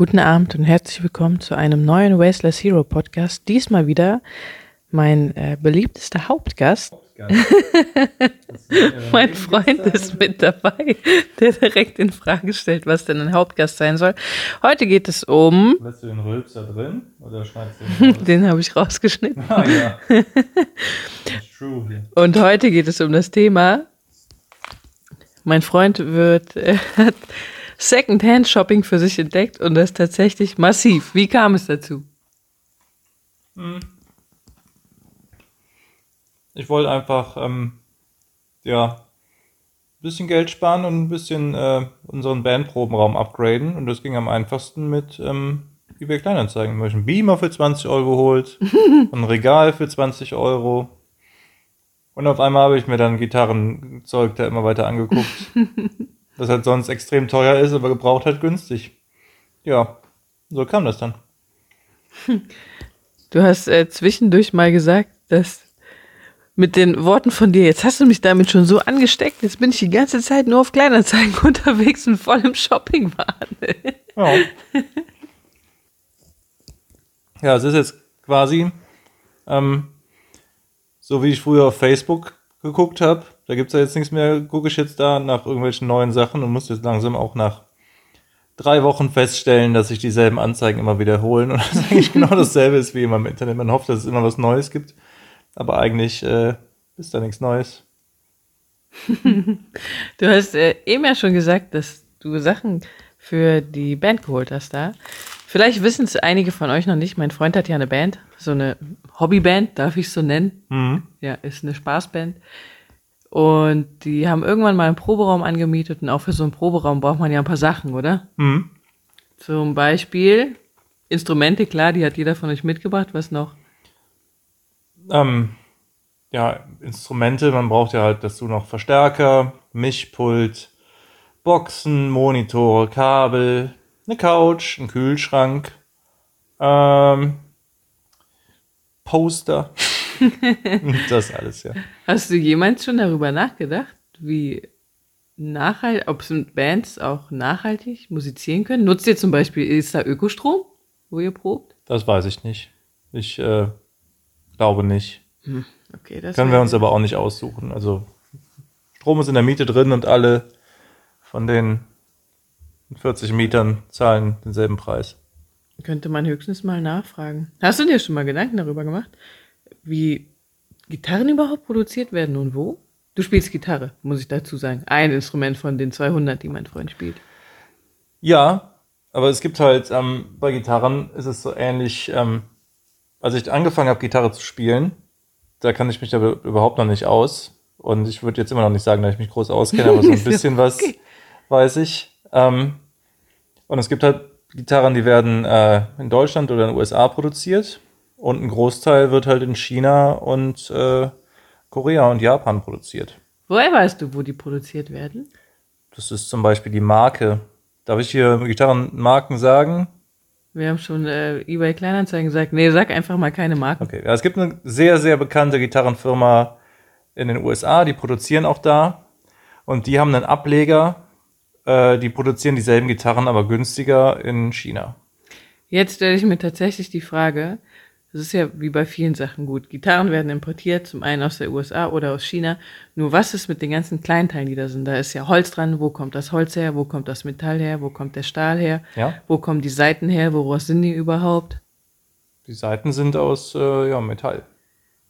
Guten 0.00 0.18
Abend 0.18 0.54
und 0.54 0.64
herzlich 0.64 1.02
willkommen 1.02 1.40
zu 1.40 1.54
einem 1.54 1.84
neuen 1.84 2.18
Wasteless 2.18 2.64
Hero 2.64 2.84
Podcast. 2.84 3.46
Diesmal 3.48 3.86
wieder 3.86 4.22
mein 4.90 5.36
äh, 5.36 5.58
beliebtester 5.60 6.26
Hauptgast. 6.26 6.94
mein 9.12 9.34
Freund 9.34 9.80
ist 9.80 10.18
mit 10.18 10.40
dabei, 10.40 10.96
der 11.38 11.52
direkt 11.52 11.98
in 11.98 12.12
Frage 12.12 12.54
stellt, 12.54 12.86
was 12.86 13.04
denn 13.04 13.20
ein 13.20 13.34
Hauptgast 13.34 13.76
sein 13.76 13.98
soll. 13.98 14.14
Heute 14.62 14.86
geht 14.86 15.06
es 15.06 15.22
um. 15.22 15.76
Lässt 15.82 16.02
du 16.02 16.06
den 16.06 16.20
Rülpser 16.20 16.62
drin 16.62 17.02
oder 17.18 17.44
schneidest 17.44 17.80
du 17.80 17.84
den 17.84 18.10
raus? 18.14 18.24
Den 18.24 18.48
habe 18.48 18.60
ich 18.62 18.74
rausgeschnitten. 18.74 19.44
Ah 19.50 19.64
ja. 19.68 19.98
True. 21.58 22.04
Und 22.14 22.40
heute 22.40 22.70
geht 22.70 22.88
es 22.88 23.02
um 23.02 23.12
das 23.12 23.30
Thema. 23.30 23.84
Mein 25.44 25.60
Freund 25.60 25.98
wird. 25.98 26.56
Äh, 26.56 26.78
Secondhand-Shopping 27.80 28.84
für 28.84 28.98
sich 28.98 29.18
entdeckt 29.18 29.58
und 29.58 29.74
das 29.74 29.94
tatsächlich 29.94 30.58
massiv. 30.58 31.14
Wie 31.14 31.26
kam 31.26 31.54
es 31.54 31.66
dazu? 31.66 32.04
Hm. 33.56 33.80
Ich 36.52 36.68
wollte 36.68 36.90
einfach, 36.90 37.38
ähm, 37.38 37.72
ja, 38.64 38.86
ein 38.86 40.02
bisschen 40.02 40.28
Geld 40.28 40.50
sparen 40.50 40.84
und 40.84 41.02
ein 41.02 41.08
bisschen 41.08 41.54
äh, 41.54 41.86
unseren 42.06 42.42
Bandprobenraum 42.42 43.16
upgraden. 43.16 43.76
Und 43.76 43.86
das 43.86 44.02
ging 44.02 44.14
am 44.14 44.28
einfachsten 44.28 44.90
mit 44.90 45.18
ähm, 45.18 45.62
eBay 45.98 46.20
Kleinanzeigen. 46.20 46.76
Ich 46.76 46.82
habe 46.82 46.92
einen 46.92 47.06
Beamer 47.06 47.38
für 47.38 47.50
20 47.50 47.88
Euro 47.88 48.10
geholt, 48.10 48.58
ein 49.12 49.24
Regal 49.24 49.72
für 49.72 49.88
20 49.88 50.34
Euro. 50.34 50.90
Und 52.12 52.26
auf 52.26 52.40
einmal 52.40 52.64
habe 52.64 52.78
ich 52.78 52.86
mir 52.86 52.98
dann 52.98 53.16
Gitarrenzeug 53.16 54.34
da 54.34 54.46
immer 54.46 54.64
weiter 54.64 54.86
angeguckt. 54.86 55.24
was 56.40 56.48
halt 56.48 56.64
sonst 56.64 56.88
extrem 56.88 57.28
teuer 57.28 57.60
ist, 57.60 57.74
aber 57.74 57.90
gebraucht 57.90 58.24
halt 58.24 58.40
günstig. 58.40 58.92
Ja, 59.62 59.98
so 60.48 60.64
kam 60.64 60.86
das 60.86 60.98
dann. 60.98 61.14
Du 63.28 63.42
hast 63.42 63.68
äh, 63.68 63.88
zwischendurch 63.88 64.52
mal 64.52 64.72
gesagt, 64.72 65.10
dass 65.28 65.60
mit 66.56 66.74
den 66.74 67.04
Worten 67.04 67.30
von 67.30 67.52
dir, 67.52 67.64
jetzt 67.64 67.84
hast 67.84 68.00
du 68.00 68.06
mich 68.06 68.20
damit 68.20 68.50
schon 68.50 68.64
so 68.64 68.80
angesteckt, 68.80 69.42
jetzt 69.42 69.60
bin 69.60 69.70
ich 69.70 69.78
die 69.78 69.90
ganze 69.90 70.20
Zeit 70.20 70.48
nur 70.48 70.60
auf 70.60 70.72
Kleinanzeigen 70.72 71.34
unterwegs 71.42 72.06
und 72.06 72.16
voll 72.16 72.40
im 72.40 72.54
Shoppingwahn. 72.54 73.46
ja. 74.16 74.34
ja, 77.42 77.56
es 77.56 77.64
ist 77.64 77.74
jetzt 77.74 77.94
quasi 78.22 78.72
ähm, 79.46 79.88
so, 80.98 81.22
wie 81.22 81.30
ich 81.30 81.40
früher 81.40 81.66
auf 81.66 81.76
Facebook 81.76 82.34
geguckt 82.62 83.00
habe 83.00 83.24
da 83.50 83.56
gibt 83.56 83.70
es 83.70 83.72
ja 83.72 83.80
jetzt 83.80 83.96
nichts 83.96 84.12
mehr, 84.12 84.42
gucke 84.42 84.68
ich 84.68 84.76
jetzt 84.76 85.00
da 85.00 85.18
nach 85.18 85.44
irgendwelchen 85.44 85.88
neuen 85.88 86.12
Sachen 86.12 86.44
und 86.44 86.52
muss 86.52 86.68
jetzt 86.68 86.84
langsam 86.84 87.16
auch 87.16 87.34
nach 87.34 87.64
drei 88.56 88.84
Wochen 88.84 89.10
feststellen, 89.10 89.74
dass 89.74 89.88
sich 89.88 89.98
dieselben 89.98 90.38
Anzeigen 90.38 90.78
immer 90.78 91.00
wiederholen 91.00 91.50
und 91.50 91.58
das 91.72 91.90
eigentlich 91.90 92.12
genau 92.12 92.28
dasselbe 92.28 92.76
ist 92.76 92.94
wie 92.94 93.02
immer 93.02 93.16
im 93.16 93.26
Internet. 93.26 93.56
Man 93.56 93.72
hofft, 93.72 93.88
dass 93.88 93.98
es 93.98 94.04
immer 94.04 94.22
was 94.22 94.38
Neues 94.38 94.70
gibt, 94.70 94.94
aber 95.56 95.80
eigentlich 95.80 96.22
äh, 96.22 96.54
ist 96.96 97.12
da 97.12 97.18
nichts 97.18 97.40
Neues. 97.40 97.82
du 99.24 100.28
hast 100.28 100.54
äh, 100.54 100.76
eben 100.86 101.04
ja 101.04 101.16
schon 101.16 101.32
gesagt, 101.32 101.74
dass 101.74 102.04
du 102.20 102.38
Sachen 102.38 102.82
für 103.18 103.62
die 103.62 103.96
Band 103.96 104.22
geholt 104.22 104.52
hast 104.52 104.74
da. 104.74 104.92
Vielleicht 105.48 105.82
wissen 105.82 106.04
es 106.04 106.14
einige 106.14 106.52
von 106.52 106.70
euch 106.70 106.86
noch 106.86 106.94
nicht. 106.94 107.18
Mein 107.18 107.32
Freund 107.32 107.56
hat 107.56 107.66
ja 107.66 107.74
eine 107.74 107.88
Band, 107.88 108.20
so 108.38 108.52
eine 108.52 108.76
Hobbyband, 109.18 109.76
darf 109.76 109.96
ich 109.96 110.06
es 110.06 110.14
so 110.14 110.22
nennen. 110.22 110.62
Mhm. 110.68 111.02
Ja, 111.20 111.34
ist 111.34 111.64
eine 111.64 111.74
Spaßband. 111.74 112.36
Und 113.30 114.04
die 114.04 114.28
haben 114.28 114.42
irgendwann 114.42 114.76
mal 114.76 114.88
einen 114.88 114.96
Proberaum 114.96 115.42
angemietet 115.42 116.02
und 116.02 116.08
auch 116.08 116.20
für 116.20 116.32
so 116.32 116.42
einen 116.42 116.52
Proberaum 116.52 117.00
braucht 117.00 117.20
man 117.20 117.30
ja 117.30 117.38
ein 117.38 117.44
paar 117.44 117.56
Sachen, 117.56 117.94
oder? 117.94 118.26
Mhm. 118.36 118.70
Zum 119.36 119.74
Beispiel 119.74 120.56
Instrumente, 121.08 121.66
klar, 121.66 121.92
die 121.92 122.04
hat 122.04 122.16
jeder 122.16 122.36
von 122.36 122.50
euch 122.50 122.62
mitgebracht. 122.64 123.08
Was 123.12 123.30
noch? 123.30 123.54
Ähm, 125.10 125.50
ja, 126.30 126.60
Instrumente, 126.80 127.50
man 127.50 127.68
braucht 127.68 127.92
ja 127.92 128.02
halt 128.02 128.22
dazu 128.22 128.46
noch 128.46 128.66
Verstärker, 128.66 129.52
Mischpult, 129.72 130.70
Boxen, 131.42 132.10
Monitore, 132.10 132.88
Kabel, 132.88 133.74
eine 134.06 134.16
Couch, 134.16 134.78
ein 134.78 134.88
Kühlschrank, 134.88 135.72
ähm, 136.60 137.38
Poster. 139.04 139.70
das 141.08 141.32
alles, 141.32 141.62
ja. 141.62 141.74
Hast 142.06 142.30
du 142.30 142.36
jemals 142.36 142.84
schon 142.84 142.98
darüber 142.98 143.32
nachgedacht, 143.32 143.96
wie 144.18 144.68
nachhaltig, 145.36 146.08
ob 146.08 146.24
Bands 146.54 146.98
auch 146.98 147.30
nachhaltig 147.30 148.10
musizieren 148.10 148.64
können? 148.64 148.84
Nutzt 148.84 149.06
ihr 149.06 149.16
zum 149.16 149.30
Beispiel, 149.30 149.66
ist 149.66 149.94
da 149.94 150.02
Ökostrom, 150.02 150.62
wo 151.08 151.20
ihr 151.20 151.30
probt? 151.30 151.74
Das 151.86 152.06
weiß 152.06 152.26
ich 152.26 152.44
nicht. 152.44 152.70
Ich 153.12 153.38
äh, 153.38 153.68
glaube 154.56 154.84
nicht. 154.84 155.22
Hm, 155.42 155.64
okay, 155.94 156.20
das 156.20 156.36
Können 156.36 156.52
wir 156.52 156.60
uns 156.60 156.74
aber 156.74 156.92
auch 156.92 156.98
nicht 156.98 157.16
aussuchen. 157.16 157.72
Also 157.72 158.06
Strom 158.94 159.20
ist 159.20 159.28
in 159.28 159.34
der 159.34 159.42
Miete 159.42 159.64
drin 159.64 159.92
und 159.92 160.06
alle 160.06 160.48
von 161.20 161.46
den 161.46 161.80
40 162.96 163.32
Mietern 163.32 163.82
zahlen 163.88 164.36
denselben 164.44 164.76
Preis. 164.76 165.16
Könnte 165.82 166.10
man 166.10 166.26
höchstens 166.26 166.64
mal 166.64 166.82
nachfragen. 166.82 167.50
Hast 167.62 167.80
du 167.80 167.86
dir 167.86 167.98
schon 167.98 168.14
mal 168.14 168.24
Gedanken 168.24 168.58
darüber 168.58 168.84
gemacht? 168.84 169.10
Wie 169.82 170.28
Gitarren 170.88 171.28
überhaupt 171.28 171.66
produziert 171.66 172.12
werden 172.12 172.36
und 172.36 172.54
wo? 172.54 172.78
Du 173.14 173.22
spielst 173.22 173.50
Gitarre, 173.52 173.92
muss 174.02 174.20
ich 174.20 174.28
dazu 174.28 174.56
sagen. 174.56 174.82
Ein 174.86 175.12
Instrument 175.12 175.56
von 175.56 175.78
den 175.78 175.92
200, 175.92 176.42
die 176.42 176.48
mein 176.48 176.66
Freund 176.66 176.90
spielt. 176.90 177.16
Ja, 178.20 178.74
aber 179.12 179.28
es 179.28 179.40
gibt 179.40 179.60
halt, 179.60 179.90
ähm, 179.90 180.36
bei 180.38 180.52
Gitarren 180.52 181.10
ist 181.16 181.26
es 181.26 181.42
so 181.42 181.54
ähnlich, 181.54 182.10
ähm, 182.14 182.42
als 183.20 183.34
ich 183.34 183.50
angefangen 183.50 183.88
habe, 183.88 184.00
Gitarre 184.00 184.30
zu 184.32 184.42
spielen, 184.42 184.92
da 185.60 185.72
kann 185.72 185.90
ich 185.90 186.00
mich 186.00 186.10
da 186.10 186.18
überhaupt 186.18 186.78
noch 186.78 186.84
nicht 186.84 187.06
aus. 187.06 187.60
Und 187.76 188.08
ich 188.08 188.22
würde 188.22 188.40
jetzt 188.40 188.52
immer 188.52 188.62
noch 188.62 188.70
nicht 188.70 188.82
sagen, 188.82 189.02
dass 189.02 189.14
ich 189.14 189.18
mich 189.18 189.30
groß 189.30 189.50
auskenne, 189.50 189.90
aber 189.90 190.02
so 190.02 190.10
ein 190.10 190.24
bisschen 190.24 190.56
was 190.56 190.82
okay. 190.82 190.98
weiß 191.48 191.76
ich. 191.78 192.18
Ähm, 192.32 192.76
und 193.66 193.78
es 193.78 193.88
gibt 193.88 194.02
halt 194.02 194.22
Gitarren, 194.52 194.94
die 194.94 195.04
werden 195.04 195.44
äh, 195.44 195.82
in 195.98 196.10
Deutschland 196.10 196.50
oder 196.50 196.64
in 196.64 196.68
den 196.70 196.76
USA 196.76 197.08
produziert. 197.08 197.80
Und 198.20 198.42
ein 198.42 198.48
Großteil 198.48 199.10
wird 199.10 199.26
halt 199.26 199.42
in 199.42 199.56
China 199.56 200.12
und 200.12 200.70
äh, 200.70 201.08
Korea 201.70 202.10
und 202.10 202.20
Japan 202.20 202.60
produziert. 202.60 203.18
Woher 203.48 203.72
weißt 203.72 204.02
du, 204.02 204.12
wo 204.12 204.20
die 204.20 204.34
produziert 204.34 204.90
werden? 204.90 205.30
Das 205.96 206.10
ist 206.10 206.28
zum 206.28 206.42
Beispiel 206.42 206.70
die 206.70 206.80
Marke. 206.80 207.40
Darf 207.86 207.98
ich 207.98 208.10
hier 208.10 208.36
Gitarrenmarken 208.44 209.38
sagen? 209.38 209.88
Wir 210.52 210.68
haben 210.68 210.76
schon 210.76 211.06
äh, 211.06 211.40
eBay 211.46 211.72
Kleinanzeigen 211.72 212.26
gesagt. 212.26 212.52
Nee, 212.52 212.70
sag 212.70 212.90
einfach 212.90 213.16
mal 213.16 213.32
keine 213.32 213.56
Marken. 213.56 213.84
Okay, 213.84 214.02
ja, 214.04 214.12
es 214.12 214.20
gibt 214.20 214.36
eine 214.36 214.60
sehr, 214.64 214.98
sehr 214.98 215.16
bekannte 215.16 215.58
Gitarrenfirma 215.58 216.58
in 217.14 217.28
den 217.28 217.42
USA, 217.42 217.86
die 217.86 217.94
produzieren 217.94 218.44
auch 218.44 218.58
da. 218.58 219.06
Und 219.64 219.86
die 219.86 219.98
haben 219.98 220.14
einen 220.14 220.26
Ableger, 220.26 221.06
äh, 221.64 221.98
die 221.98 222.10
produzieren 222.10 222.54
dieselben 222.54 222.86
Gitarren, 222.86 223.28
aber 223.28 223.48
günstiger 223.48 224.22
in 224.22 224.52
China. 224.52 224.96
Jetzt 225.68 225.96
stelle 225.96 226.16
ich 226.16 226.24
mir 226.24 226.38
tatsächlich 226.38 226.90
die 226.90 227.00
Frage, 227.00 227.58
das 228.12 228.22
ist 228.22 228.32
ja 228.32 228.48
wie 228.54 228.70
bei 228.70 228.86
vielen 228.86 229.14
Sachen 229.14 229.46
gut. 229.46 229.70
Gitarren 229.70 230.10
werden 230.10 230.30
importiert, 230.30 230.88
zum 230.88 231.04
einen 231.04 231.22
aus 231.22 231.38
der 231.38 231.52
USA 231.52 231.88
oder 231.88 232.12
aus 232.12 232.24
China. 232.24 232.58
Nur 232.96 233.12
was 233.12 233.34
ist 233.34 233.48
mit 233.48 233.62
den 233.62 233.70
ganzen 233.70 234.00
Kleinteilen, 234.00 234.48
die 234.48 234.56
da 234.56 234.68
sind? 234.68 234.84
Da 234.84 234.96
ist 234.96 235.12
ja 235.14 235.28
Holz 235.28 235.52
dran. 235.52 235.78
Wo 235.78 235.90
kommt 235.90 236.16
das 236.16 236.32
Holz 236.32 236.56
her? 236.56 236.74
Wo 236.74 236.84
kommt 236.84 237.06
das 237.06 237.24
Metall 237.24 237.60
her? 237.60 237.80
Wo 237.80 237.88
kommt 237.90 238.16
der 238.16 238.24
Stahl 238.24 238.58
her? 238.58 238.82
Ja. 238.96 239.14
Wo 239.28 239.38
kommen 239.38 239.60
die 239.60 239.68
Seiten 239.68 240.08
her? 240.08 240.32
Woraus 240.32 240.66
sind 240.66 240.82
die 240.82 240.92
überhaupt? 240.92 241.60
Die 242.48 242.52
Seiten 242.52 242.92
sind 242.92 243.14
aus 243.14 243.54
äh, 243.54 243.90
ja, 243.90 244.00
Metall. 244.00 244.42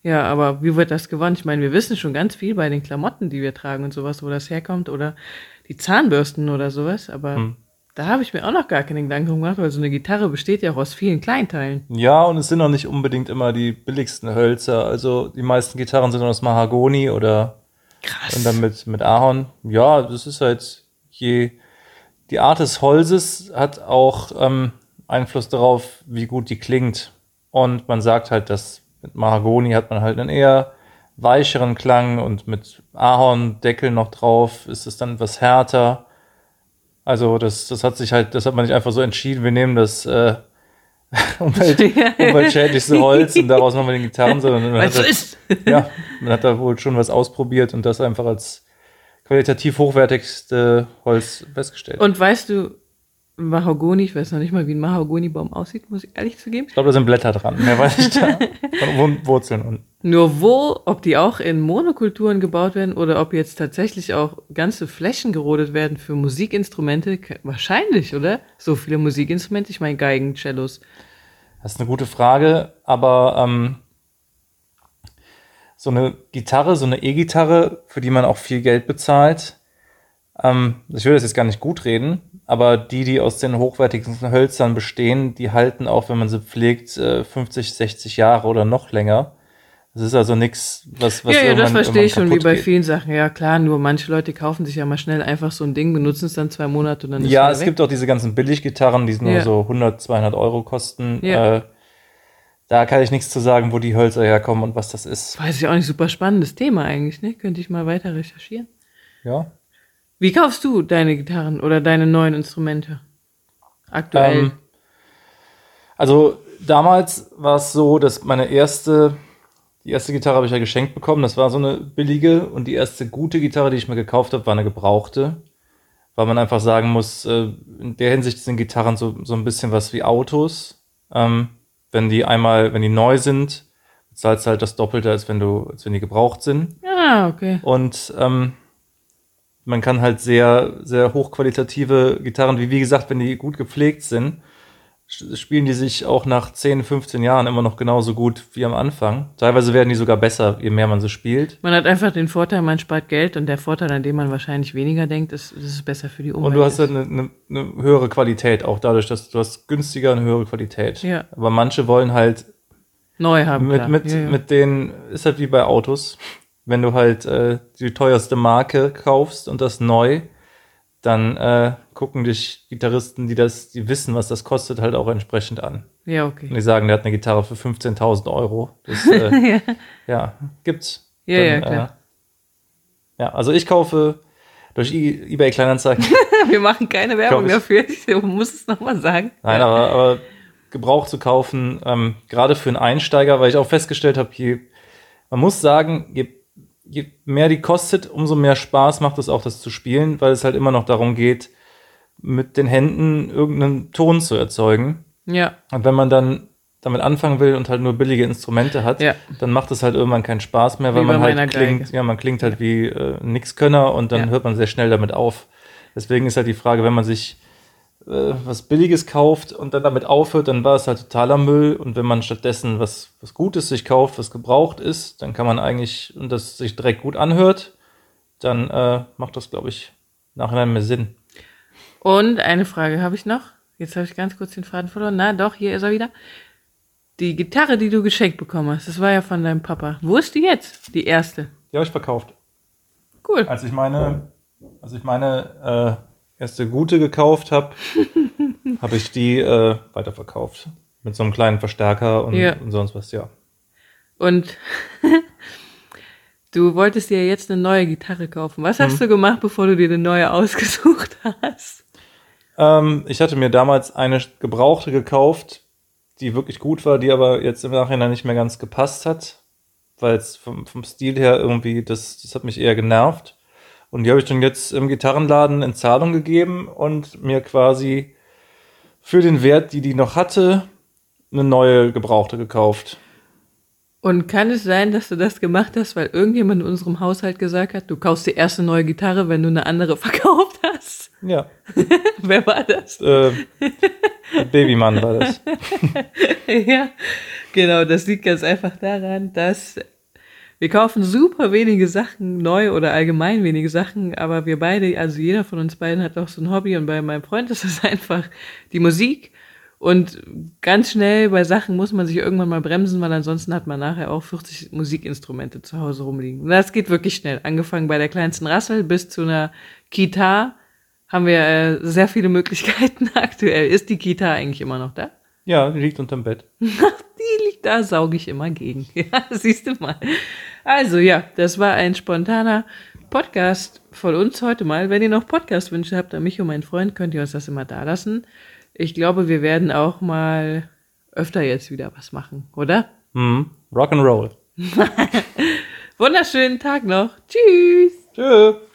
Ja, 0.02 0.24
aber 0.24 0.62
wie 0.62 0.76
wird 0.76 0.90
das 0.90 1.08
gewonnen? 1.08 1.36
Ich 1.36 1.46
meine, 1.46 1.62
wir 1.62 1.72
wissen 1.72 1.96
schon 1.96 2.12
ganz 2.12 2.34
viel 2.34 2.54
bei 2.54 2.68
den 2.68 2.82
Klamotten, 2.82 3.30
die 3.30 3.40
wir 3.40 3.54
tragen 3.54 3.84
und 3.84 3.94
sowas, 3.94 4.22
wo 4.22 4.28
das 4.28 4.50
herkommt 4.50 4.90
oder 4.90 5.16
die 5.68 5.76
Zahnbürsten 5.76 6.50
oder 6.50 6.70
sowas, 6.70 7.08
aber 7.08 7.36
hm. 7.36 7.56
Da 8.00 8.06
habe 8.06 8.22
ich 8.22 8.32
mir 8.32 8.48
auch 8.48 8.50
noch 8.50 8.66
gar 8.66 8.82
keine 8.82 9.02
Gedanken 9.02 9.28
gemacht, 9.28 9.58
weil 9.58 9.70
so 9.70 9.78
eine 9.78 9.90
Gitarre 9.90 10.30
besteht 10.30 10.62
ja 10.62 10.72
auch 10.72 10.78
aus 10.78 10.94
vielen 10.94 11.20
Kleinteilen. 11.20 11.84
Ja, 11.90 12.22
und 12.22 12.38
es 12.38 12.48
sind 12.48 12.62
auch 12.62 12.70
nicht 12.70 12.86
unbedingt 12.86 13.28
immer 13.28 13.52
die 13.52 13.72
billigsten 13.72 14.34
Hölzer. 14.34 14.86
Also 14.86 15.28
die 15.28 15.42
meisten 15.42 15.76
Gitarren 15.76 16.10
sind 16.10 16.22
aus 16.22 16.40
Mahagoni 16.40 17.10
oder 17.10 17.58
Krass. 18.00 18.36
und 18.36 18.46
dann 18.46 18.58
mit, 18.58 18.86
mit 18.86 19.02
Ahorn. 19.02 19.48
Ja, 19.64 20.00
das 20.00 20.26
ist 20.26 20.40
halt 20.40 20.84
je 21.10 21.50
die 22.30 22.40
Art 22.40 22.60
des 22.60 22.80
Holzes 22.80 23.52
hat 23.54 23.82
auch 23.82 24.30
ähm, 24.34 24.72
Einfluss 25.06 25.50
darauf, 25.50 26.02
wie 26.06 26.26
gut 26.26 26.48
die 26.48 26.58
klingt. 26.58 27.12
Und 27.50 27.86
man 27.86 28.00
sagt 28.00 28.30
halt, 28.30 28.48
dass 28.48 28.80
mit 29.02 29.14
Mahagoni 29.14 29.72
hat 29.72 29.90
man 29.90 30.00
halt 30.00 30.18
einen 30.18 30.30
eher 30.30 30.72
weicheren 31.18 31.74
Klang 31.74 32.18
und 32.18 32.48
mit 32.48 32.82
Ahorndeckel 32.94 33.90
noch 33.90 34.10
drauf 34.10 34.66
ist 34.68 34.86
es 34.86 34.96
dann 34.96 35.16
etwas 35.16 35.42
härter. 35.42 36.06
Also 37.04 37.38
das, 37.38 37.68
das 37.68 37.84
hat 37.84 37.96
sich 37.96 38.12
halt, 38.12 38.34
das 38.34 38.46
hat 38.46 38.54
man 38.54 38.64
nicht 38.64 38.74
einfach 38.74 38.92
so 38.92 39.00
entschieden, 39.00 39.42
wir 39.42 39.50
nehmen 39.50 39.76
das 39.76 40.06
äh, 40.06 40.36
Umwelt, 41.40 41.80
umweltschädlichste 41.80 43.00
Holz 43.00 43.34
und 43.36 43.48
daraus 43.48 43.74
machen 43.74 43.88
wir 43.88 43.92
den 43.94 44.02
Gitarren, 44.02 44.40
sondern 44.40 44.70
man 44.70 44.82
hat, 44.82 44.92
so 44.92 45.02
ist. 45.02 45.36
ja, 45.66 45.90
man 46.20 46.32
hat 46.32 46.44
da 46.44 46.58
wohl 46.58 46.78
schon 46.78 46.96
was 46.96 47.10
ausprobiert 47.10 47.74
und 47.74 47.84
das 47.84 48.00
einfach 48.00 48.26
als 48.26 48.64
qualitativ 49.24 49.78
hochwertigste 49.78 50.86
Holz 51.04 51.44
festgestellt. 51.52 52.00
Und 52.00 52.18
weißt 52.18 52.48
du, 52.48 52.79
Mahagoni, 53.40 54.04
ich 54.04 54.14
weiß 54.14 54.32
noch 54.32 54.38
nicht 54.38 54.52
mal, 54.52 54.66
wie 54.66 54.74
ein 54.74 54.80
Mahagoni-Baum 54.80 55.52
aussieht, 55.52 55.90
muss 55.90 56.04
ich 56.04 56.10
ehrlich 56.16 56.38
zugeben. 56.38 56.66
Ich 56.68 56.74
glaube, 56.74 56.88
da 56.88 56.92
sind 56.92 57.06
Blätter 57.06 57.32
dran. 57.32 57.56
Mehr 57.62 57.78
weiß 57.78 57.98
ich 57.98 58.10
da. 58.10 58.38
Und 59.02 59.26
Wurzeln 59.26 59.62
unten. 59.62 59.84
Nur 60.02 60.40
wo, 60.40 60.80
ob 60.86 61.02
die 61.02 61.16
auch 61.16 61.40
in 61.40 61.60
Monokulturen 61.60 62.40
gebaut 62.40 62.74
werden 62.74 62.94
oder 62.94 63.20
ob 63.20 63.32
jetzt 63.32 63.56
tatsächlich 63.56 64.14
auch 64.14 64.38
ganze 64.52 64.86
Flächen 64.86 65.32
gerodet 65.32 65.74
werden 65.74 65.96
für 65.96 66.14
Musikinstrumente, 66.14 67.18
wahrscheinlich, 67.42 68.14
oder? 68.14 68.40
So 68.56 68.76
viele 68.76 68.98
Musikinstrumente, 68.98 69.70
ich 69.70 69.80
meine 69.80 69.96
Geigen, 69.96 70.36
Cellos. 70.36 70.80
Das 71.62 71.72
ist 71.72 71.80
eine 71.80 71.88
gute 71.88 72.06
Frage, 72.06 72.72
aber 72.84 73.44
ähm, 73.44 73.76
so 75.76 75.90
eine 75.90 76.16
Gitarre, 76.32 76.76
so 76.76 76.86
eine 76.86 77.02
E-Gitarre, 77.02 77.84
für 77.86 78.00
die 78.00 78.10
man 78.10 78.24
auch 78.24 78.38
viel 78.38 78.62
Geld 78.62 78.86
bezahlt, 78.86 79.59
ähm, 80.42 80.76
ich 80.88 81.04
will 81.04 81.14
das 81.14 81.22
jetzt 81.22 81.34
gar 81.34 81.44
nicht 81.44 81.60
gut 81.60 81.84
reden, 81.84 82.20
aber 82.46 82.76
die, 82.76 83.04
die 83.04 83.20
aus 83.20 83.38
den 83.38 83.56
hochwertigsten 83.58 84.30
Hölzern 84.30 84.74
bestehen, 84.74 85.34
die 85.34 85.50
halten 85.50 85.86
auch, 85.88 86.08
wenn 86.08 86.18
man 86.18 86.28
sie 86.28 86.40
pflegt, 86.40 86.96
äh, 86.96 87.24
50, 87.24 87.74
60 87.74 88.16
Jahre 88.16 88.48
oder 88.48 88.64
noch 88.64 88.92
länger. 88.92 89.32
Das 89.92 90.04
ist 90.04 90.14
also 90.14 90.36
nichts, 90.36 90.88
was, 90.92 91.24
was 91.24 91.34
ja, 91.34 91.42
ja, 91.42 91.54
das 91.54 91.72
verstehe 91.72 92.04
ich 92.04 92.12
schon, 92.12 92.30
wie 92.30 92.38
bei 92.38 92.54
geht. 92.54 92.62
vielen 92.62 92.84
Sachen. 92.84 93.12
Ja, 93.12 93.28
klar, 93.28 93.58
nur 93.58 93.80
manche 93.80 94.08
Leute 94.12 94.32
kaufen 94.32 94.64
sich 94.64 94.76
ja 94.76 94.86
mal 94.86 94.98
schnell 94.98 95.20
einfach 95.20 95.50
so 95.50 95.64
ein 95.64 95.74
Ding, 95.74 95.92
benutzen 95.92 96.26
es 96.26 96.34
dann 96.34 96.48
zwei 96.48 96.68
Monate 96.68 97.08
und 97.08 97.10
dann 97.12 97.24
ist 97.24 97.30
Ja, 97.32 97.50
es 97.50 97.58
weg. 97.58 97.66
gibt 97.66 97.80
auch 97.80 97.88
diese 97.88 98.06
ganzen 98.06 98.36
Billiggitarren, 98.36 99.08
die 99.08 99.18
nur 99.20 99.32
Ja. 99.32 99.40
so 99.42 99.62
100, 99.62 100.00
200 100.00 100.34
Euro 100.34 100.62
kosten. 100.62 101.18
Ja. 101.22 101.56
Äh, 101.56 101.62
da 102.68 102.86
kann 102.86 103.02
ich 103.02 103.10
nichts 103.10 103.30
zu 103.30 103.40
sagen, 103.40 103.72
wo 103.72 103.80
die 103.80 103.96
Hölzer 103.96 104.22
herkommen 104.22 104.62
und 104.62 104.76
was 104.76 104.90
das 104.92 105.06
ist. 105.06 105.40
Weiß 105.40 105.56
ich 105.60 105.66
auch 105.66 105.74
nicht, 105.74 105.86
super 105.86 106.08
spannendes 106.08 106.54
Thema 106.54 106.84
eigentlich, 106.84 107.20
ne? 107.20 107.34
Könnte 107.34 107.60
ich 107.60 107.68
mal 107.68 107.84
weiter 107.84 108.14
recherchieren. 108.14 108.68
Ja. 109.24 109.50
Wie 110.20 110.32
kaufst 110.32 110.62
du 110.64 110.82
deine 110.82 111.16
Gitarren 111.16 111.60
oder 111.60 111.80
deine 111.80 112.06
neuen 112.06 112.34
Instrumente? 112.34 113.00
Aktuell. 113.90 114.38
Ähm, 114.38 114.52
also 115.96 116.38
damals 116.60 117.30
war 117.38 117.56
es 117.56 117.72
so, 117.72 117.98
dass 117.98 118.22
meine 118.22 118.50
erste, 118.50 119.16
die 119.82 119.92
erste 119.92 120.12
Gitarre 120.12 120.36
habe 120.36 120.44
ich 120.44 120.52
ja 120.52 120.58
geschenkt 120.58 120.94
bekommen. 120.94 121.22
Das 121.22 121.38
war 121.38 121.48
so 121.48 121.56
eine 121.56 121.78
billige 121.78 122.44
und 122.46 122.66
die 122.66 122.74
erste 122.74 123.08
gute 123.08 123.40
Gitarre, 123.40 123.70
die 123.70 123.78
ich 123.78 123.88
mir 123.88 123.96
gekauft 123.96 124.34
habe, 124.34 124.44
war 124.44 124.52
eine 124.52 124.62
gebrauchte. 124.62 125.42
Weil 126.16 126.26
man 126.26 126.36
einfach 126.36 126.60
sagen 126.60 126.90
muss, 126.90 127.24
äh, 127.24 127.48
in 127.78 127.96
der 127.96 128.10
Hinsicht 128.10 128.40
sind 128.40 128.58
Gitarren 128.58 128.98
so, 128.98 129.16
so 129.24 129.32
ein 129.32 129.44
bisschen 129.44 129.72
was 129.72 129.94
wie 129.94 130.02
Autos. 130.02 130.84
Ähm, 131.10 131.48
wenn 131.92 132.10
die 132.10 132.26
einmal, 132.26 132.74
wenn 132.74 132.82
die 132.82 132.90
neu 132.90 133.16
sind, 133.16 133.64
zahlst 134.12 134.44
du 134.44 134.50
halt 134.50 134.60
das 134.60 134.76
Doppelte, 134.76 135.10
als 135.10 135.30
wenn 135.30 135.40
du, 135.40 135.62
als 135.70 135.86
wenn 135.86 135.94
die 135.94 136.00
gebraucht 136.00 136.42
sind. 136.42 136.76
ah, 136.84 137.28
okay. 137.28 137.60
Und 137.62 138.12
ähm, 138.18 138.52
man 139.70 139.80
kann 139.80 140.00
halt 140.00 140.20
sehr, 140.20 140.74
sehr 140.82 141.14
hochqualitative 141.14 142.20
Gitarren, 142.22 142.58
wie 142.58 142.70
wie 142.70 142.80
gesagt, 142.80 143.08
wenn 143.08 143.20
die 143.20 143.36
gut 143.36 143.56
gepflegt 143.56 144.02
sind, 144.02 144.42
spielen 145.06 145.64
die 145.64 145.72
sich 145.72 146.04
auch 146.04 146.24
nach 146.24 146.52
10, 146.52 146.84
15 146.84 147.22
Jahren 147.22 147.46
immer 147.46 147.62
noch 147.62 147.76
genauso 147.76 148.14
gut 148.14 148.44
wie 148.52 148.64
am 148.64 148.74
Anfang. 148.74 149.30
Teilweise 149.36 149.72
werden 149.72 149.88
die 149.88 149.96
sogar 149.96 150.16
besser, 150.16 150.58
je 150.60 150.70
mehr 150.70 150.86
man 150.86 151.00
sie 151.00 151.08
spielt. 151.08 151.58
Man 151.62 151.72
hat 151.72 151.86
einfach 151.86 152.12
den 152.12 152.28
Vorteil, 152.28 152.62
man 152.62 152.78
spart 152.78 153.08
Geld 153.08 153.36
und 153.36 153.46
der 153.46 153.58
Vorteil, 153.58 153.90
an 153.90 154.02
dem 154.02 154.16
man 154.16 154.30
wahrscheinlich 154.30 154.74
weniger 154.74 155.06
denkt, 155.06 155.32
ist, 155.32 155.52
ist 155.52 155.64
es 155.64 155.82
besser 155.82 156.08
für 156.08 156.22
die 156.22 156.32
Umwelt. 156.32 156.46
Und 156.48 156.54
du 156.54 156.64
hast 156.64 156.78
halt 156.78 156.90
eine, 156.90 157.00
eine, 157.00 157.30
eine 157.48 157.82
höhere 157.82 158.08
Qualität, 158.08 158.64
auch 158.64 158.78
dadurch, 158.78 159.06
dass 159.06 159.30
du 159.30 159.38
hast 159.38 159.66
günstiger 159.66 160.12
eine 160.12 160.22
höhere 160.22 160.44
Qualität. 160.44 161.02
Ja. 161.02 161.24
Aber 161.32 161.50
manche 161.50 161.88
wollen 161.88 162.12
halt 162.12 162.44
neu 163.18 163.46
haben. 163.46 163.66
mit, 163.66 163.76
klar. 163.76 163.88
mit, 163.88 164.06
ja, 164.06 164.18
ja. 164.18 164.30
mit 164.30 164.50
denen, 164.50 164.92
ist 165.10 165.26
halt 165.26 165.38
wie 165.38 165.48
bei 165.48 165.64
Autos. 165.64 166.18
Wenn 166.64 166.82
du 166.82 166.92
halt 166.92 167.24
äh, 167.24 167.58
die 167.78 167.92
teuerste 167.94 168.36
Marke 168.36 168.90
kaufst 168.90 169.48
und 169.48 169.60
das 169.60 169.80
neu, 169.80 170.22
dann 171.02 171.36
äh, 171.36 171.74
gucken 171.94 172.24
dich 172.24 172.66
Gitarristen, 172.68 173.26
die 173.26 173.34
das, 173.34 173.70
die 173.70 173.88
wissen, 173.88 174.14
was 174.14 174.28
das 174.28 174.44
kostet, 174.44 174.80
halt 174.80 174.94
auch 174.94 175.08
entsprechend 175.08 175.62
an. 175.62 175.86
ja, 176.04 176.24
Und 176.24 176.32
okay. 176.32 176.48
die 176.52 176.60
sagen, 176.60 176.88
der 176.88 176.98
hat 176.98 177.04
eine 177.04 177.12
Gitarre 177.12 177.42
für 177.42 177.54
15.000 177.54 178.30
Euro. 178.30 178.70
Das, 178.84 179.06
äh, 179.06 179.30
ja. 179.50 179.60
ja, 180.06 180.34
gibt's. 180.62 181.10
Ja, 181.26 181.38
ja, 181.38 181.60
klar. 181.60 181.98
Äh, 183.18 183.22
ja, 183.22 183.32
also 183.32 183.52
ich 183.52 183.66
kaufe 183.66 184.20
durch 184.74 184.92
I 184.92 185.32
eBay 185.32 185.50
Kleinanzeigen. 185.50 186.04
Wir 186.48 186.60
machen 186.60 186.88
keine 186.88 187.16
Werbung 187.18 187.44
Glaub 187.44 187.60
dafür. 187.60 187.84
Ich 187.88 188.06
muss 188.22 188.54
es 188.54 188.66
nochmal 188.66 189.00
sagen. 189.00 189.30
Nein, 189.42 189.60
aber, 189.60 189.90
aber 189.90 190.18
Gebrauch 190.70 191.06
zu 191.06 191.18
kaufen, 191.18 191.80
ähm, 191.84 192.16
gerade 192.28 192.54
für 192.54 192.70
einen 192.70 192.76
Einsteiger, 192.76 193.40
weil 193.40 193.50
ich 193.50 193.56
auch 193.56 193.66
festgestellt 193.66 194.16
habe, 194.16 194.30
man 195.28 195.40
muss 195.40 195.60
sagen, 195.60 196.10
je, 196.14 196.28
je 196.90 197.06
mehr 197.24 197.48
die 197.48 197.60
kostet, 197.60 198.06
umso 198.10 198.34
mehr 198.34 198.56
Spaß 198.56 199.00
macht 199.00 199.18
es 199.18 199.28
auch, 199.28 199.42
das 199.42 199.60
zu 199.60 199.70
spielen, 199.70 200.20
weil 200.20 200.32
es 200.32 200.44
halt 200.44 200.54
immer 200.56 200.70
noch 200.72 200.84
darum 200.84 201.14
geht, 201.14 201.50
mit 202.20 202.56
den 202.56 202.66
Händen 202.66 203.30
irgendeinen 203.30 203.92
Ton 203.92 204.20
zu 204.20 204.34
erzeugen. 204.34 205.04
Ja, 205.26 205.54
Und 205.72 205.84
wenn 205.84 205.94
man 205.94 206.10
dann 206.10 206.48
damit 206.82 207.00
anfangen 207.02 207.40
will 207.40 207.54
und 207.54 207.68
halt 207.68 207.80
nur 207.82 207.92
billige 207.92 208.24
Instrumente 208.24 208.84
hat, 208.84 209.00
Ja. 209.00 209.14
dann 209.38 209.50
macht 209.52 209.70
es 209.70 209.82
halt 209.82 209.94
irgendwann 209.94 210.22
keinen 210.22 210.40
Spaß 210.40 210.78
mehr, 210.80 210.94
weil 210.94 211.04
man 211.04 211.20
halt 211.20 211.50
klingt, 211.50 211.84
Geige. 211.84 211.96
ja, 211.96 212.02
man 212.02 212.16
klingt 212.16 212.42
halt 212.42 212.58
wie 212.58 212.86
äh, 212.86 213.16
Nixkönner 213.22 213.94
und 213.94 214.12
dann 214.12 214.22
Ja. 214.22 214.26
hört 214.28 214.44
man 214.44 214.56
sehr 214.56 214.66
schnell 214.66 214.88
damit 214.90 215.12
auf. 215.12 215.46
Deswegen 215.94 216.26
ist 216.26 216.36
halt 216.36 216.46
die 216.46 216.54
Frage, 216.54 216.82
wenn 216.82 216.94
man 216.94 217.04
sich 217.04 217.36
äh, 218.06 218.32
was 218.44 218.62
Billiges 218.62 219.06
kauft 219.06 219.52
und 219.52 219.74
dann 219.74 219.82
damit 219.82 220.04
aufhört, 220.04 220.48
dann 220.48 220.64
war 220.64 220.76
es 220.76 220.86
halt 220.86 220.98
totaler 220.98 221.36
Müll. 221.36 221.76
Und 221.76 221.96
wenn 221.96 222.06
man 222.06 222.22
stattdessen 222.22 222.78
was, 222.78 223.10
was 223.20 223.34
Gutes 223.34 223.68
sich 223.68 223.84
kauft, 223.84 224.18
was 224.18 224.30
gebraucht 224.30 224.80
ist, 224.80 225.22
dann 225.22 225.32
kann 225.32 225.46
man 225.46 225.58
eigentlich, 225.58 226.16
und 226.16 226.30
das 226.30 226.56
sich 226.56 226.76
direkt 226.76 227.02
gut 227.02 227.16
anhört, 227.16 227.76
dann 228.38 228.70
äh, 228.70 229.04
macht 229.16 229.36
das, 229.36 229.50
glaube 229.50 229.68
ich, 229.68 229.92
nachher 230.34 230.66
mehr 230.66 230.82
Sinn. 230.82 231.14
Und 232.00 232.40
eine 232.40 232.64
Frage 232.64 233.02
habe 233.02 233.14
ich 233.14 233.26
noch. 233.26 233.42
Jetzt 233.76 233.96
habe 233.96 234.04
ich 234.04 234.16
ganz 234.16 234.36
kurz 234.36 234.52
den 234.52 234.64
Faden 234.64 234.88
verloren. 234.88 235.16
Na 235.16 235.32
doch, 235.32 235.54
hier 235.54 235.74
ist 235.74 235.82
er 235.82 235.90
wieder. 235.90 236.10
Die 237.18 237.36
Gitarre, 237.36 237.76
die 237.76 237.90
du 237.90 238.02
geschenkt 238.02 238.38
bekommen 238.38 238.70
hast, 238.70 238.88
das 238.88 238.98
war 238.98 239.10
ja 239.10 239.20
von 239.20 239.44
deinem 239.44 239.62
Papa. 239.62 239.98
Wo 240.00 240.16
ist 240.16 240.34
die 240.34 240.42
jetzt? 240.42 240.94
Die 240.94 241.04
erste. 241.04 241.48
Die 241.70 241.76
habe 241.76 241.84
ich 241.84 241.92
verkauft. 241.92 242.32
Cool. 243.28 243.46
Als 243.46 243.62
ich 243.62 243.72
meine, 243.72 244.32
als 244.80 244.94
ich 244.94 245.04
meine 245.04 245.98
äh, 246.00 246.09
erste 246.40 246.68
gute 246.68 246.98
gekauft 246.98 247.52
habe, 247.52 247.74
habe 248.82 248.96
ich 248.96 249.12
die 249.12 249.38
äh, 249.38 249.76
weiterverkauft. 249.92 250.68
Mit 251.02 251.14
so 251.14 251.22
einem 251.22 251.32
kleinen 251.32 251.60
Verstärker 251.60 252.24
und, 252.24 252.34
Ja. 252.34 252.56
und 252.56 252.72
sonst 252.72 252.94
was, 252.94 253.12
ja. 253.12 253.28
Und 254.18 254.56
du 256.52 256.74
wolltest 256.74 257.10
dir 257.10 257.26
jetzt 257.26 257.50
eine 257.50 257.60
neue 257.60 257.86
Gitarre 257.86 258.28
kaufen. 258.28 258.64
Was 258.64 258.80
hast 258.80 259.00
du 259.00 259.08
gemacht, 259.08 259.40
bevor 259.40 259.66
du 259.66 259.76
dir 259.76 259.86
eine 259.88 259.98
neue 259.98 260.30
ausgesucht 260.32 261.16
hast? 261.42 261.84
Ähm, 262.58 263.04
ich 263.06 263.20
hatte 263.20 263.36
mir 263.36 263.50
damals 263.50 263.94
eine 263.94 264.20
gebrauchte 264.40 264.92
gekauft, 264.92 265.62
die 266.20 266.34
wirklich 266.34 266.58
gut 266.58 266.84
war, 266.84 266.98
die 266.98 267.10
aber 267.12 267.42
jetzt 267.42 267.64
im 267.64 267.70
Nachhinein 267.72 268.10
nicht 268.10 268.24
mehr 268.26 268.34
ganz 268.34 268.58
gepasst 268.58 269.06
hat, 269.06 269.42
weil 269.98 270.16
es 270.16 270.36
vom, 270.36 270.66
vom 270.66 270.84
Stil 270.84 271.18
her 271.18 271.38
irgendwie, 271.38 271.82
das, 271.82 272.20
das 272.20 272.34
hat 272.34 272.44
mich 272.44 272.60
eher 272.60 272.74
genervt. 272.74 273.36
Und 273.90 274.04
die 274.04 274.10
habe 274.10 274.20
ich 274.20 274.26
dann 274.26 274.40
jetzt 274.40 274.72
im 274.72 274.88
Gitarrenladen 274.88 275.62
in 275.62 275.74
Zahlung 275.74 276.12
gegeben 276.12 276.68
und 276.68 277.22
mir 277.22 277.40
quasi 277.40 278.14
für 279.00 279.20
den 279.20 279.42
Wert, 279.42 279.72
die 279.72 279.80
die 279.80 279.94
noch 279.94 280.14
hatte, 280.14 280.68
eine 281.32 281.44
neue 281.44 281.92
gebrauchte 281.92 282.38
gekauft. 282.38 282.98
Und 284.02 284.28
kann 284.28 284.50
es 284.50 284.64
sein, 284.64 284.92
dass 284.92 285.08
du 285.08 285.16
das 285.16 285.40
gemacht 285.40 285.72
hast, 285.76 285.94
weil 285.94 286.06
irgendjemand 286.12 286.62
in 286.62 286.68
unserem 286.68 287.00
Haushalt 287.00 287.38
gesagt 287.38 287.74
hat, 287.74 287.90
du 287.90 287.96
kaufst 287.96 288.26
die 288.26 288.34
erste 288.34 288.62
neue 288.62 288.84
Gitarre, 288.84 289.28
wenn 289.28 289.42
du 289.42 289.48
eine 289.48 289.66
andere 289.66 289.96
verkauft 289.96 290.58
hast? 290.62 291.10
Ja, 291.22 291.50
Wer 292.22 292.46
war 292.46 292.64
das? 292.64 292.98
äh, 293.00 293.30
Babymann 294.50 295.02
war 295.02 295.18
das. 295.18 295.42
ja, 296.46 296.88
genau, 297.52 297.84
das 297.84 298.06
liegt 298.06 298.24
ganz 298.24 298.42
einfach 298.42 298.76
daran, 298.76 299.32
dass 299.34 299.76
wir 300.60 300.68
kaufen 300.68 301.02
super 301.02 301.52
wenige 301.52 301.88
Sachen 301.88 302.36
neu 302.36 302.72
oder 302.72 302.92
allgemein 302.92 303.42
wenige 303.42 303.70
Sachen, 303.70 304.14
aber 304.14 304.44
wir 304.44 304.58
beide, 304.58 304.98
also 304.98 305.18
jeder 305.18 305.42
von 305.42 305.58
uns 305.58 305.74
beiden 305.74 306.04
hat 306.04 306.18
auch 306.18 306.28
so 306.28 306.42
ein 306.42 306.50
Hobby 306.50 306.76
und 306.76 306.84
bei 306.84 307.00
meinem 307.00 307.22
Freund 307.22 307.50
ist 307.50 307.64
es 307.64 307.82
einfach 307.84 308.24
die 308.72 308.78
Musik. 308.78 309.32
Und 309.78 310.20
ganz 310.60 310.90
schnell 310.90 311.30
bei 311.30 311.42
Sachen 311.44 311.74
muss 311.74 311.92
man 311.92 312.06
sich 312.06 312.18
irgendwann 312.18 312.50
mal 312.50 312.60
bremsen, 312.60 313.00
weil 313.00 313.10
ansonsten 313.10 313.54
hat 313.54 313.66
man 313.66 313.80
nachher 313.80 314.10
auch 314.10 314.22
40 314.22 314.72
Musikinstrumente 314.72 315.62
zu 315.62 315.80
Hause 315.80 316.02
rumliegen. 316.02 316.42
Und 316.42 316.50
das 316.50 316.72
geht 316.72 316.90
wirklich 316.90 317.14
schnell. 317.14 317.40
Angefangen 317.42 317.88
bei 317.88 317.96
der 317.96 318.10
kleinsten 318.10 318.46
Rassel 318.46 318.84
bis 318.84 319.08
zu 319.08 319.22
einer 319.22 319.52
Kita 319.90 320.56
haben 321.08 321.24
wir 321.24 321.40
äh, 321.40 321.78
sehr 321.80 322.08
viele 322.08 322.28
Möglichkeiten 322.28 323.08
aktuell. 323.14 323.70
Ist 323.70 323.88
die 323.88 323.96
Kita 323.96 324.30
eigentlich 324.30 324.60
immer 324.60 324.78
noch 324.78 324.92
da? 324.92 325.10
Ja, 325.46 325.70
die 325.70 325.80
liegt 325.80 325.98
unterm 325.98 326.22
Bett. 326.22 326.44
Die 326.60 327.44
liegt 327.44 327.66
da, 327.66 327.82
sauge 327.82 328.16
ich 328.16 328.28
immer 328.28 328.50
gegen. 328.50 328.86
Ja, 328.94 329.26
siehst 329.30 329.66
du 329.66 329.74
mal. 329.78 329.96
Also 330.64 330.98
ja, 330.98 331.24
das 331.36 331.58
war 331.58 331.74
ein 331.74 331.94
spontaner 331.94 332.64
Podcast 333.10 333.82
von 333.90 334.14
uns 334.14 334.40
heute 334.42 334.64
mal. 334.64 334.90
Wenn 334.90 335.02
ihr 335.02 335.08
noch 335.08 335.26
Podcast-Wünsche 335.26 335.96
habt 335.96 336.14
an 336.14 336.22
mich 336.22 336.40
und 336.40 336.46
meinen 336.46 336.62
Freund, 336.62 336.94
könnt 336.94 337.14
ihr 337.14 337.20
uns 337.20 337.32
das 337.32 337.48
immer 337.48 337.64
da 337.64 337.82
lassen. 337.82 338.26
Ich 338.74 338.94
glaube, 338.94 339.28
wir 339.28 339.42
werden 339.42 339.72
auch 339.72 340.00
mal 340.00 340.68
öfter 341.12 341.42
jetzt 341.42 341.70
wieder 341.70 341.92
was 341.96 342.12
machen, 342.12 342.48
oder? 342.54 342.88
Mhm. 343.12 343.50
Rock'n'Roll. 343.72 344.30
Wunderschönen 345.98 346.58
Tag 346.58 346.84
noch. 346.84 347.10
Tschüss. 347.26 347.92
Tschüss. 348.14 348.69